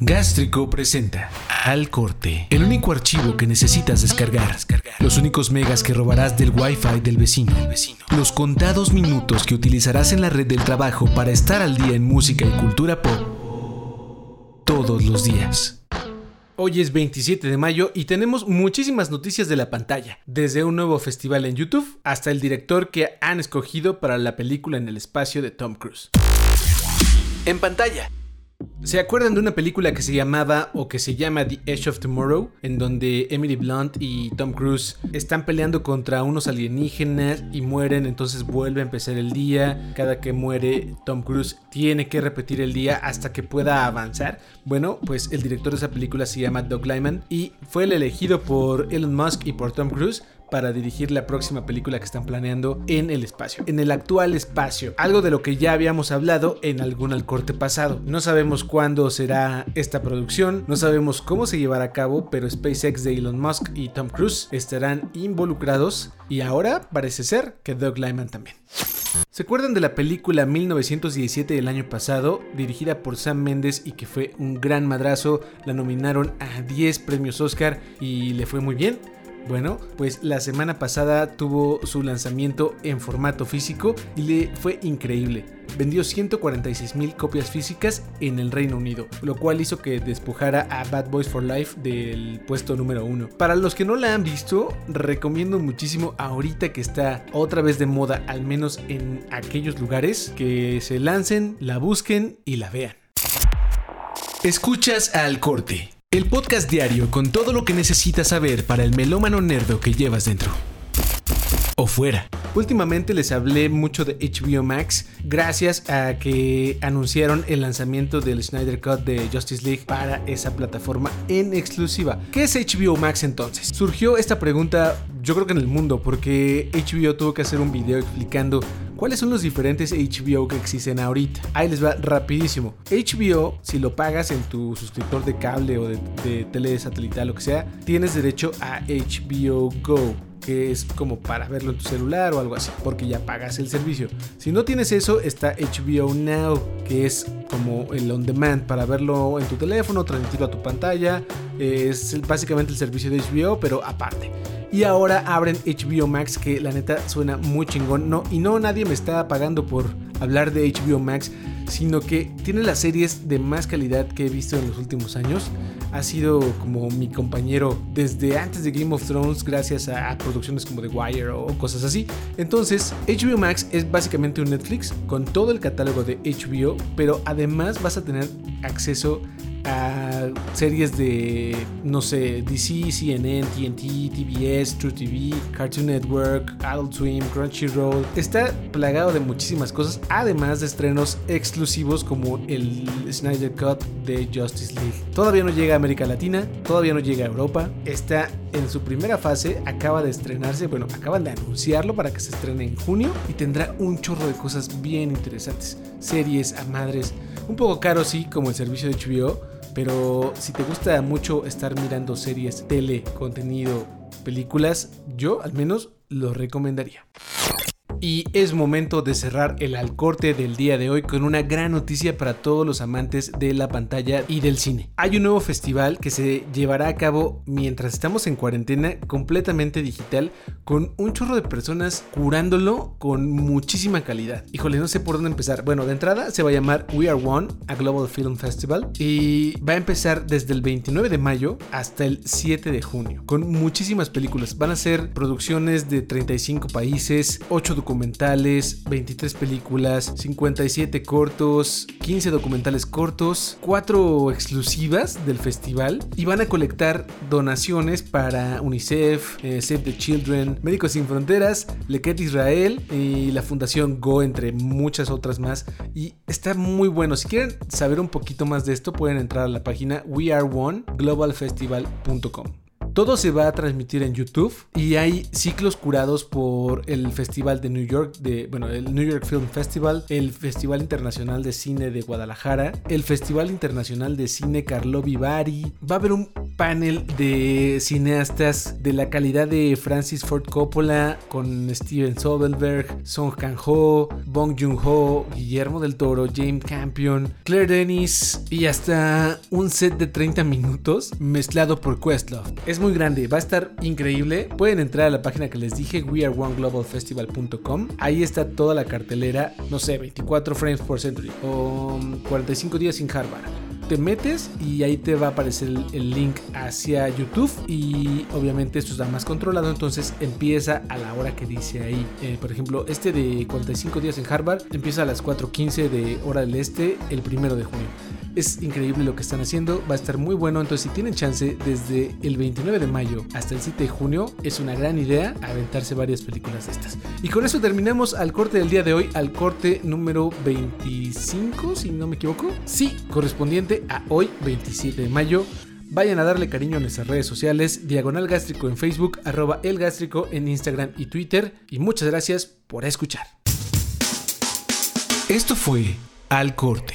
Gástrico 0.00 0.70
presenta 0.70 1.28
Al 1.64 1.90
Corte, 1.90 2.46
el 2.50 2.62
único 2.62 2.92
archivo 2.92 3.36
que 3.36 3.48
necesitas 3.48 4.00
descargar, 4.00 4.56
los 5.00 5.18
únicos 5.18 5.50
megas 5.50 5.82
que 5.82 5.92
robarás 5.92 6.38
del 6.38 6.50
wifi 6.50 7.00
del 7.00 7.16
vecino, 7.16 7.52
los 8.16 8.30
contados 8.30 8.92
minutos 8.92 9.42
que 9.42 9.56
utilizarás 9.56 10.12
en 10.12 10.20
la 10.20 10.30
red 10.30 10.46
del 10.46 10.62
trabajo 10.62 11.12
para 11.16 11.32
estar 11.32 11.62
al 11.62 11.76
día 11.76 11.96
en 11.96 12.04
música 12.04 12.46
y 12.46 12.60
cultura 12.60 13.02
pop 13.02 14.62
todos 14.64 15.04
los 15.04 15.24
días. 15.24 15.82
Hoy 16.54 16.80
es 16.80 16.92
27 16.92 17.48
de 17.48 17.56
mayo 17.56 17.90
y 17.92 18.04
tenemos 18.04 18.46
muchísimas 18.46 19.10
noticias 19.10 19.48
de 19.48 19.56
la 19.56 19.68
pantalla, 19.68 20.20
desde 20.26 20.62
un 20.62 20.76
nuevo 20.76 21.00
festival 21.00 21.44
en 21.44 21.56
YouTube 21.56 21.98
hasta 22.04 22.30
el 22.30 22.40
director 22.40 22.92
que 22.92 23.18
han 23.20 23.40
escogido 23.40 23.98
para 23.98 24.16
la 24.16 24.36
película 24.36 24.78
en 24.78 24.88
el 24.88 24.96
espacio 24.96 25.42
de 25.42 25.50
Tom 25.50 25.74
Cruise. 25.74 26.10
En 27.46 27.58
pantalla, 27.58 28.12
¿Se 28.82 28.98
acuerdan 28.98 29.34
de 29.34 29.40
una 29.40 29.54
película 29.54 29.92
que 29.92 30.02
se 30.02 30.14
llamaba 30.14 30.70
o 30.72 30.88
que 30.88 30.98
se 30.98 31.14
llama 31.14 31.46
The 31.46 31.60
Edge 31.66 31.88
of 31.88 32.00
Tomorrow? 32.00 32.50
En 32.62 32.78
donde 32.78 33.28
Emily 33.30 33.54
Blunt 33.54 33.98
y 34.00 34.30
Tom 34.30 34.52
Cruise 34.52 34.98
están 35.12 35.44
peleando 35.44 35.82
contra 35.82 36.22
unos 36.24 36.48
alienígenas 36.48 37.44
y 37.52 37.60
mueren, 37.60 38.06
entonces 38.06 38.44
vuelve 38.44 38.80
a 38.80 38.84
empezar 38.84 39.16
el 39.16 39.30
día. 39.30 39.92
Cada 39.94 40.20
que 40.20 40.32
muere 40.32 40.96
Tom 41.06 41.22
Cruise 41.22 41.58
tiene 41.70 42.08
que 42.08 42.20
repetir 42.20 42.60
el 42.60 42.72
día 42.72 42.96
hasta 42.96 43.32
que 43.32 43.44
pueda 43.44 43.86
avanzar. 43.86 44.40
Bueno, 44.64 44.98
pues 45.04 45.30
el 45.30 45.42
director 45.42 45.72
de 45.72 45.76
esa 45.76 45.90
película 45.90 46.26
se 46.26 46.40
llama 46.40 46.62
Doug 46.62 46.86
Lyman 46.86 47.24
y 47.28 47.52
fue 47.68 47.84
el 47.84 47.92
elegido 47.92 48.42
por 48.42 48.92
Elon 48.92 49.14
Musk 49.14 49.46
y 49.46 49.52
por 49.52 49.70
Tom 49.70 49.90
Cruise 49.90 50.24
para 50.50 50.72
dirigir 50.72 51.10
la 51.10 51.26
próxima 51.26 51.66
película 51.66 51.98
que 51.98 52.04
están 52.04 52.24
planeando 52.24 52.82
en 52.86 53.10
el 53.10 53.24
espacio, 53.24 53.64
en 53.66 53.80
el 53.80 53.90
actual 53.90 54.34
espacio, 54.34 54.94
algo 54.96 55.20
de 55.20 55.30
lo 55.30 55.42
que 55.42 55.56
ya 55.56 55.72
habíamos 55.72 56.12
hablado 56.12 56.58
en 56.62 56.80
algún 56.80 57.08
corte 57.22 57.54
pasado. 57.54 58.00
No 58.04 58.20
sabemos 58.20 58.64
cuándo 58.64 59.10
será 59.10 59.66
esta 59.74 60.02
producción, 60.02 60.64
no 60.66 60.76
sabemos 60.76 61.22
cómo 61.22 61.46
se 61.46 61.58
llevará 61.58 61.84
a 61.84 61.92
cabo, 61.92 62.30
pero 62.30 62.48
SpaceX 62.48 63.04
de 63.04 63.14
Elon 63.14 63.40
Musk 63.40 63.70
y 63.74 63.88
Tom 63.88 64.08
Cruise 64.08 64.48
estarán 64.52 65.10
involucrados 65.14 66.12
y 66.28 66.42
ahora 66.42 66.88
parece 66.92 67.24
ser 67.24 67.56
que 67.62 67.74
Doug 67.74 67.98
Lyman 67.98 68.28
también. 68.28 68.56
¿Se 69.30 69.42
acuerdan 69.42 69.72
de 69.72 69.80
la 69.80 69.94
película 69.94 70.44
1917 70.46 71.54
del 71.54 71.68
año 71.68 71.88
pasado, 71.88 72.40
dirigida 72.56 73.02
por 73.02 73.16
Sam 73.16 73.38
Mendes 73.42 73.82
y 73.86 73.92
que 73.92 74.06
fue 74.06 74.32
un 74.38 74.60
gran 74.60 74.86
madrazo? 74.86 75.40
La 75.64 75.72
nominaron 75.72 76.34
a 76.40 76.60
10 76.62 76.98
premios 77.00 77.40
Oscar 77.40 77.80
y 78.00 78.34
le 78.34 78.46
fue 78.46 78.60
muy 78.60 78.74
bien. 78.74 78.98
Bueno, 79.48 79.78
pues 79.96 80.22
la 80.22 80.40
semana 80.40 80.78
pasada 80.78 81.26
tuvo 81.38 81.80
su 81.86 82.02
lanzamiento 82.02 82.76
en 82.82 83.00
formato 83.00 83.46
físico 83.46 83.94
y 84.14 84.22
le 84.22 84.56
fue 84.56 84.78
increíble. 84.82 85.46
Vendió 85.78 86.04
146 86.04 86.96
mil 86.96 87.14
copias 87.14 87.50
físicas 87.50 88.02
en 88.20 88.40
el 88.40 88.50
Reino 88.50 88.76
Unido, 88.76 89.08
lo 89.22 89.36
cual 89.36 89.62
hizo 89.62 89.78
que 89.78 90.00
despojara 90.00 90.66
a 90.70 90.84
Bad 90.84 91.08
Boys 91.08 91.28
for 91.28 91.42
Life 91.42 91.80
del 91.80 92.40
puesto 92.46 92.76
número 92.76 93.06
uno. 93.06 93.28
Para 93.38 93.56
los 93.56 93.74
que 93.74 93.86
no 93.86 93.96
la 93.96 94.14
han 94.14 94.22
visto, 94.22 94.76
recomiendo 94.86 95.58
muchísimo 95.58 96.14
ahorita 96.18 96.72
que 96.72 96.82
está 96.82 97.24
otra 97.32 97.62
vez 97.62 97.78
de 97.78 97.86
moda, 97.86 98.22
al 98.26 98.42
menos 98.42 98.80
en 98.88 99.24
aquellos 99.30 99.80
lugares, 99.80 100.32
que 100.36 100.80
se 100.82 100.98
lancen, 100.98 101.56
la 101.58 101.78
busquen 101.78 102.38
y 102.44 102.56
la 102.56 102.68
vean. 102.68 102.96
Escuchas 104.42 105.14
al 105.14 105.40
corte 105.40 105.97
el 106.10 106.24
podcast 106.24 106.70
diario 106.70 107.10
con 107.10 107.32
todo 107.32 107.52
lo 107.52 107.66
que 107.66 107.74
necesitas 107.74 108.28
saber 108.28 108.64
para 108.64 108.82
el 108.82 108.96
melómano 108.96 109.42
nerdo 109.42 109.78
que 109.78 109.92
llevas 109.92 110.24
dentro. 110.24 110.50
O 111.76 111.86
fuera. 111.86 112.26
Últimamente 112.54 113.12
les 113.12 113.30
hablé 113.30 113.68
mucho 113.68 114.06
de 114.06 114.14
HBO 114.14 114.62
Max 114.62 115.04
gracias 115.22 115.90
a 115.90 116.18
que 116.18 116.78
anunciaron 116.80 117.44
el 117.46 117.60
lanzamiento 117.60 118.22
del 118.22 118.42
Snyder 118.42 118.80
Cut 118.80 119.00
de 119.00 119.28
Justice 119.30 119.62
League 119.62 119.82
para 119.84 120.24
esa 120.26 120.56
plataforma 120.56 121.10
en 121.28 121.52
exclusiva. 121.52 122.18
¿Qué 122.32 122.44
es 122.44 122.54
HBO 122.56 122.96
Max 122.96 123.22
entonces? 123.22 123.68
Surgió 123.68 124.16
esta 124.16 124.38
pregunta 124.38 124.96
yo 125.22 125.34
creo 125.34 125.46
que 125.46 125.52
en 125.52 125.58
el 125.58 125.66
mundo 125.66 126.00
porque 126.02 126.70
HBO 126.72 127.16
tuvo 127.16 127.34
que 127.34 127.42
hacer 127.42 127.60
un 127.60 127.70
video 127.70 127.98
explicando 127.98 128.60
cuáles 128.98 129.20
son 129.20 129.30
los 129.30 129.42
diferentes 129.42 129.92
HBO 129.92 130.48
que 130.48 130.56
existen 130.56 130.98
ahorita. 130.98 131.40
Ahí 131.54 131.68
les 131.68 131.82
va 131.82 131.94
rapidísimo. 131.94 132.74
HBO, 132.90 133.58
si 133.62 133.78
lo 133.78 133.94
pagas 133.94 134.32
en 134.32 134.42
tu 134.42 134.74
suscriptor 134.74 135.24
de 135.24 135.36
cable 135.38 135.78
o 135.78 135.88
de, 135.88 135.98
de 136.24 137.24
lo 137.24 137.34
que 137.34 137.40
sea, 137.40 137.64
tienes 137.84 138.14
derecho 138.14 138.50
a 138.60 138.80
HBO 138.80 139.70
Go 139.82 140.14
que 140.44 140.70
es 140.70 140.84
como 140.84 141.18
para 141.18 141.46
verlo 141.46 141.72
en 141.72 141.78
tu 141.78 141.84
celular 141.84 142.32
o 142.32 142.40
algo 142.40 142.54
así, 142.54 142.70
porque 142.82 143.06
ya 143.06 143.18
pagas 143.18 143.58
el 143.58 143.68
servicio. 143.68 144.08
Si 144.38 144.50
no 144.50 144.64
tienes 144.64 144.92
eso, 144.92 145.20
está 145.20 145.54
HBO 145.54 146.14
Now, 146.14 146.58
que 146.86 147.04
es 147.04 147.26
como 147.50 147.92
el 147.92 148.10
on 148.10 148.24
demand 148.24 148.62
para 148.62 148.86
verlo 148.86 149.38
en 149.38 149.46
tu 149.46 149.56
teléfono, 149.56 150.04
transmitirlo 150.04 150.46
a 150.46 150.50
tu 150.50 150.62
pantalla. 150.62 151.22
Es 151.58 152.18
básicamente 152.26 152.72
el 152.72 152.78
servicio 152.78 153.10
de 153.10 153.18
HBO, 153.18 153.60
pero 153.60 153.84
aparte. 153.84 154.32
Y 154.70 154.82
ahora 154.84 155.20
abren 155.26 155.56
HBO 155.64 156.06
Max, 156.06 156.38
que 156.38 156.60
la 156.60 156.72
neta 156.72 157.08
suena 157.08 157.36
muy 157.36 157.66
chingón. 157.66 158.10
No, 158.10 158.22
y 158.30 158.38
no 158.38 158.58
nadie 158.58 158.84
me 158.84 158.94
está 158.94 159.26
pagando 159.28 159.66
por 159.66 159.86
hablar 160.20 160.52
de 160.52 160.70
HBO 160.72 160.98
Max 160.98 161.30
sino 161.68 162.00
que 162.00 162.30
tiene 162.44 162.62
las 162.62 162.80
series 162.80 163.28
de 163.28 163.38
más 163.38 163.66
calidad 163.66 164.06
que 164.08 164.26
he 164.26 164.28
visto 164.28 164.56
en 164.56 164.68
los 164.68 164.78
últimos 164.78 165.16
años. 165.16 165.50
Ha 165.92 166.02
sido 166.02 166.40
como 166.60 166.88
mi 166.90 167.08
compañero 167.08 167.78
desde 167.94 168.38
antes 168.38 168.64
de 168.64 168.70
Game 168.70 168.94
of 168.94 169.04
Thrones, 169.04 169.44
gracias 169.44 169.88
a, 169.88 170.16
producciones 170.18 170.66
como 170.66 170.82
The 170.82 170.88
Wire 170.88 171.30
o 171.30 171.46
cosas 171.58 171.84
así. 171.84 172.06
Entonces, 172.36 172.94
HBO 173.06 173.38
Max 173.38 173.66
es 173.72 173.90
básicamente 173.90 174.40
un 174.40 174.50
Netflix 174.50 174.94
con 175.06 175.24
todo 175.24 175.50
el 175.50 175.60
catálogo 175.60 176.04
de 176.04 176.18
HBO, 176.18 176.76
pero 176.96 177.20
además 177.24 177.80
vas 177.82 177.96
a 177.96 178.04
tener 178.04 178.28
acceso 178.62 179.22
a 179.22 179.47
series 180.52 180.96
de, 180.96 181.56
no 181.84 182.00
sé, 182.02 182.42
DC, 182.42 182.90
CNN, 182.90 183.46
TNT, 183.46 184.10
TBS, 184.12 184.76
True 184.78 184.92
TV, 184.92 185.34
Cartoon 185.52 185.86
Network, 185.86 186.52
Adult 186.64 186.92
Swim, 186.92 187.24
Crunchyroll. 187.32 188.04
Está 188.16 188.52
plagado 188.72 189.12
de 189.12 189.20
muchísimas 189.20 189.72
cosas, 189.72 190.00
además 190.08 190.60
de 190.60 190.66
estrenos 190.66 191.18
exclusivos 191.28 192.02
como 192.02 192.38
el 192.48 192.88
Snyder 193.10 193.52
Cut 193.52 193.84
de 194.04 194.28
Justice 194.34 194.74
League. 194.74 194.94
Todavía 195.14 195.44
no 195.44 195.50
llega 195.50 195.74
a 195.74 195.76
América 195.76 196.06
Latina, 196.06 196.46
todavía 196.64 196.94
no 196.94 197.00
llega 197.00 197.24
a 197.24 197.28
Europa. 197.28 197.70
Está 197.84 198.28
en 198.52 198.68
su 198.68 198.80
primera 198.80 199.18
fase, 199.18 199.62
acaba 199.66 200.02
de 200.02 200.10
estrenarse, 200.10 200.66
bueno, 200.66 200.86
acaban 200.92 201.24
de 201.24 201.30
anunciarlo 201.30 201.94
para 201.94 202.12
que 202.12 202.20
se 202.20 202.30
estrene 202.30 202.64
en 202.64 202.76
junio 202.76 203.10
y 203.28 203.34
tendrá 203.34 203.74
un 203.78 204.00
chorro 204.00 204.26
de 204.26 204.32
cosas 204.32 204.80
bien 204.82 205.10
interesantes. 205.10 205.78
Series 206.00 206.54
a 206.54 206.64
madres, 206.64 207.12
un 207.48 207.56
poco 207.56 207.80
caro 207.80 208.04
sí, 208.04 208.24
como 208.24 208.48
el 208.48 208.54
servicio 208.54 208.88
de 208.88 208.96
HBO, 208.96 209.40
pero 209.78 210.32
si 210.36 210.52
te 210.52 210.64
gusta 210.64 211.00
mucho 211.02 211.46
estar 211.46 211.80
mirando 211.80 212.16
series, 212.16 212.66
tele, 212.66 213.04
contenido, 213.16 213.86
películas, 214.24 214.90
yo 215.16 215.40
al 215.40 215.52
menos 215.52 215.90
lo 216.08 216.34
recomendaría. 216.34 217.06
Y 218.00 218.24
es 218.32 218.54
momento 218.54 219.02
de 219.02 219.14
cerrar 219.14 219.56
el 219.58 219.74
alcorte 219.74 220.32
del 220.32 220.56
día 220.56 220.78
de 220.78 220.88
hoy 220.88 221.02
con 221.02 221.24
una 221.24 221.42
gran 221.42 221.72
noticia 221.72 222.16
para 222.16 222.34
todos 222.34 222.64
los 222.64 222.80
amantes 222.80 223.32
de 223.38 223.54
la 223.54 223.68
pantalla 223.68 224.24
y 224.28 224.40
del 224.40 224.58
cine. 224.58 224.90
Hay 224.96 225.16
un 225.16 225.24
nuevo 225.24 225.40
festival 225.40 225.98
que 225.98 226.10
se 226.10 226.44
llevará 226.52 226.88
a 226.88 226.94
cabo 226.94 227.42
mientras 227.46 227.94
estamos 227.94 228.26
en 228.28 228.36
cuarentena 228.36 229.00
completamente 229.00 229.82
digital 229.82 230.30
con 230.64 230.92
un 230.96 231.12
chorro 231.12 231.34
de 231.34 231.42
personas 231.42 232.04
curándolo 232.12 232.94
con 232.98 233.30
muchísima 233.30 234.02
calidad. 234.02 234.44
Híjole, 234.52 234.78
no 234.78 234.86
sé 234.86 235.00
por 235.00 235.16
dónde 235.16 235.30
empezar. 235.30 235.64
Bueno, 235.64 235.84
de 235.84 235.92
entrada 235.92 236.30
se 236.30 236.42
va 236.42 236.50
a 236.50 236.52
llamar 236.52 236.86
We 236.92 237.08
Are 237.08 237.20
One, 237.20 237.48
a 237.66 237.74
Global 237.74 238.08
Film 238.08 238.36
Festival 238.36 238.90
y 238.98 239.60
va 239.60 239.72
a 239.72 239.76
empezar 239.76 240.26
desde 240.26 240.54
el 240.54 240.62
29 240.62 241.08
de 241.08 241.18
mayo 241.18 241.58
hasta 241.72 242.04
el 242.04 242.20
7 242.24 242.70
de 242.70 242.82
junio 242.82 243.22
con 243.26 243.50
muchísimas 243.50 244.08
películas. 244.08 244.56
Van 244.56 244.70
a 244.70 244.76
ser 244.76 245.12
producciones 245.12 245.90
de 245.90 246.02
35 246.02 246.68
países, 246.68 247.40
8 247.48 247.74
documentales, 247.74 247.87
23 247.94 249.34
películas, 249.34 250.14
57 250.16 251.02
cortos, 251.02 251.86
15 252.00 252.30
documentales 252.30 252.86
cortos, 252.86 253.58
4 253.60 254.30
exclusivas 254.30 255.26
del 255.26 255.38
festival 255.38 256.00
y 256.16 256.24
van 256.24 256.40
a 256.40 256.46
colectar 256.46 257.06
donaciones 257.30 258.02
para 258.02 258.60
UNICEF, 258.60 259.44
eh, 259.44 259.62
Save 259.62 259.80
the 259.80 259.96
Children, 259.96 260.58
Médicos 260.62 260.92
Sin 260.92 261.06
Fronteras, 261.06 261.66
Leket 261.88 262.20
Israel 262.20 262.80
y 262.90 263.30
la 263.32 263.42
Fundación 263.42 264.00
Go, 264.00 264.22
entre 264.22 264.52
muchas 264.52 265.10
otras 265.10 265.38
más. 265.38 265.66
Y 265.94 266.14
está 266.26 266.54
muy 266.54 266.88
bueno. 266.88 267.16
Si 267.16 267.28
quieren 267.28 267.56
saber 267.68 268.00
un 268.00 268.08
poquito 268.08 268.46
más 268.46 268.64
de 268.64 268.72
esto, 268.72 268.92
pueden 268.92 269.18
entrar 269.18 269.44
a 269.44 269.48
la 269.48 269.62
página 269.62 270.02
weareoneglobalfestival.com. 270.06 272.67
Todo 272.98 273.16
se 273.16 273.30
va 273.30 273.46
a 273.46 273.52
transmitir 273.52 274.02
en 274.02 274.12
YouTube 274.12 274.52
y 274.74 274.96
hay 274.96 275.24
ciclos 275.30 275.76
curados 275.76 276.24
por 276.24 276.82
el 276.86 277.12
Festival 277.12 277.60
de 277.60 277.70
New 277.70 277.86
York, 277.86 278.16
de, 278.18 278.48
bueno, 278.48 278.68
el 278.68 278.92
New 278.92 279.08
York 279.08 279.24
Film 279.24 279.46
Festival, 279.46 280.04
el 280.08 280.32
Festival 280.32 280.80
Internacional 280.80 281.44
de 281.44 281.52
Cine 281.52 281.92
de 281.92 282.00
Guadalajara, 282.00 282.72
el 282.88 283.04
Festival 283.04 283.50
Internacional 283.50 284.16
de 284.16 284.26
Cine 284.26 284.64
Carlo 284.64 285.00
Vivari. 285.00 285.74
Va 285.88 285.94
a 285.94 285.98
haber 286.00 286.10
un 286.10 286.32
panel 286.58 287.06
de 287.16 287.78
cineastas 287.80 288.82
de 288.82 288.92
la 288.92 289.08
calidad 289.10 289.46
de 289.46 289.78
Francis 289.80 290.24
Ford 290.24 290.42
Coppola 290.42 291.16
con 291.28 291.72
Steven 291.72 292.18
Soderbergh, 292.18 293.06
Song 293.06 293.32
Kang-ho, 293.32 294.08
Bong 294.26 294.56
Joon-ho, 294.58 295.24
Guillermo 295.36 295.78
del 295.78 295.94
Toro, 295.94 296.26
James 296.34 296.64
Campion, 296.64 297.32
Claire 297.44 297.68
Denis 297.68 298.42
y 298.50 298.66
hasta 298.66 299.38
un 299.50 299.70
set 299.70 299.96
de 299.98 300.08
30 300.08 300.42
minutos 300.42 301.12
mezclado 301.20 301.80
por 301.80 302.00
Questlove. 302.00 302.52
Es 302.66 302.80
muy 302.80 302.92
grande, 302.92 303.28
va 303.28 303.36
a 303.36 303.40
estar 303.40 303.70
increíble. 303.80 304.48
Pueden 304.58 304.80
entrar 304.80 305.06
a 305.06 305.10
la 305.10 305.22
página 305.22 305.48
que 305.48 305.58
les 305.58 305.76
dije, 305.76 306.02
weareoneglobalfestival.com. 306.02 307.88
Ahí 307.98 308.24
está 308.24 308.50
toda 308.50 308.74
la 308.74 308.84
cartelera, 308.84 309.54
no 309.70 309.78
sé, 309.78 309.96
24 309.96 310.56
frames 310.56 310.80
por 310.80 310.98
century 310.98 311.30
o 311.44 312.00
45 312.28 312.78
días 312.78 312.96
sin 312.96 313.08
Harvard 313.08 313.67
te 313.88 313.96
metes 313.96 314.50
y 314.60 314.82
ahí 314.82 314.98
te 314.98 315.14
va 315.14 315.28
a 315.28 315.30
aparecer 315.30 315.68
el, 315.92 316.10
link 316.10 316.36
hacia 316.54 317.08
YouTube 317.08 317.50
y 317.66 318.26
obviamente 318.34 318.78
esto 318.78 318.92
está 318.92 319.06
más 319.06 319.24
controlado, 319.24 319.70
entonces 319.70 320.14
empieza 320.20 320.82
a 320.88 320.98
la 320.98 321.14
hora 321.14 321.34
que 321.34 321.46
dice 321.46 321.82
ahí. 321.82 322.06
Eh, 322.22 322.36
por 322.40 322.52
ejemplo, 322.52 322.84
este 322.86 323.12
de 323.12 323.46
45 323.46 324.00
días 324.00 324.18
en 324.18 324.26
Harvard 324.30 324.62
empieza 324.72 325.02
a 325.02 325.04
las 325.06 325.24
4.15 325.24 325.88
de 325.88 326.18
hora 326.24 326.42
del 326.42 326.54
este 326.54 326.98
el 327.10 327.22
primero 327.22 327.56
de 327.56 327.64
junio. 327.64 327.86
Es 328.38 328.62
increíble 328.62 329.02
lo 329.02 329.16
que 329.16 329.22
están 329.22 329.40
haciendo, 329.40 329.82
va 329.90 329.94
a 329.94 329.96
estar 329.96 330.16
muy 330.16 330.36
bueno, 330.36 330.60
entonces 330.60 330.88
si 330.88 330.94
tienen 330.94 331.12
chance 331.12 331.56
desde 331.64 332.14
el 332.22 332.36
29 332.36 332.78
de 332.78 332.86
mayo 332.86 333.24
hasta 333.34 333.56
el 333.56 333.60
7 333.60 333.82
de 333.82 333.88
junio, 333.88 334.32
es 334.44 334.60
una 334.60 334.76
gran 334.76 334.96
idea 334.96 335.34
aventarse 335.42 335.96
varias 335.96 336.22
películas 336.22 336.66
de 336.66 336.72
estas. 336.72 336.98
Y 337.20 337.30
con 337.30 337.44
eso 337.44 337.60
terminamos 337.60 338.14
al 338.14 338.32
corte 338.32 338.58
del 338.58 338.70
día 338.70 338.84
de 338.84 338.94
hoy, 338.94 339.10
al 339.14 339.32
corte 339.32 339.80
número 339.82 340.30
25, 340.44 341.74
si 341.74 341.90
no 341.90 342.06
me 342.06 342.14
equivoco. 342.14 342.54
Sí, 342.64 342.96
correspondiente 343.10 343.82
a 343.88 344.04
hoy, 344.08 344.30
27 344.44 345.02
de 345.02 345.08
mayo. 345.08 345.44
Vayan 345.90 346.20
a 346.20 346.22
darle 346.22 346.48
cariño 346.48 346.76
a 346.76 346.80
nuestras 346.80 347.08
redes 347.08 347.26
sociales, 347.26 347.88
Diagonal 347.88 348.28
Gástrico 348.28 348.68
en 348.68 348.76
Facebook, 348.76 349.18
arroba 349.24 349.58
El 349.64 349.80
Gástrico 349.80 350.28
en 350.30 350.46
Instagram 350.46 350.92
y 350.96 351.06
Twitter. 351.06 351.54
Y 351.70 351.80
muchas 351.80 352.08
gracias 352.08 352.46
por 352.46 352.84
escuchar. 352.84 353.26
Esto 355.28 355.56
fue 355.56 355.96
Al 356.28 356.54
Corte, 356.54 356.94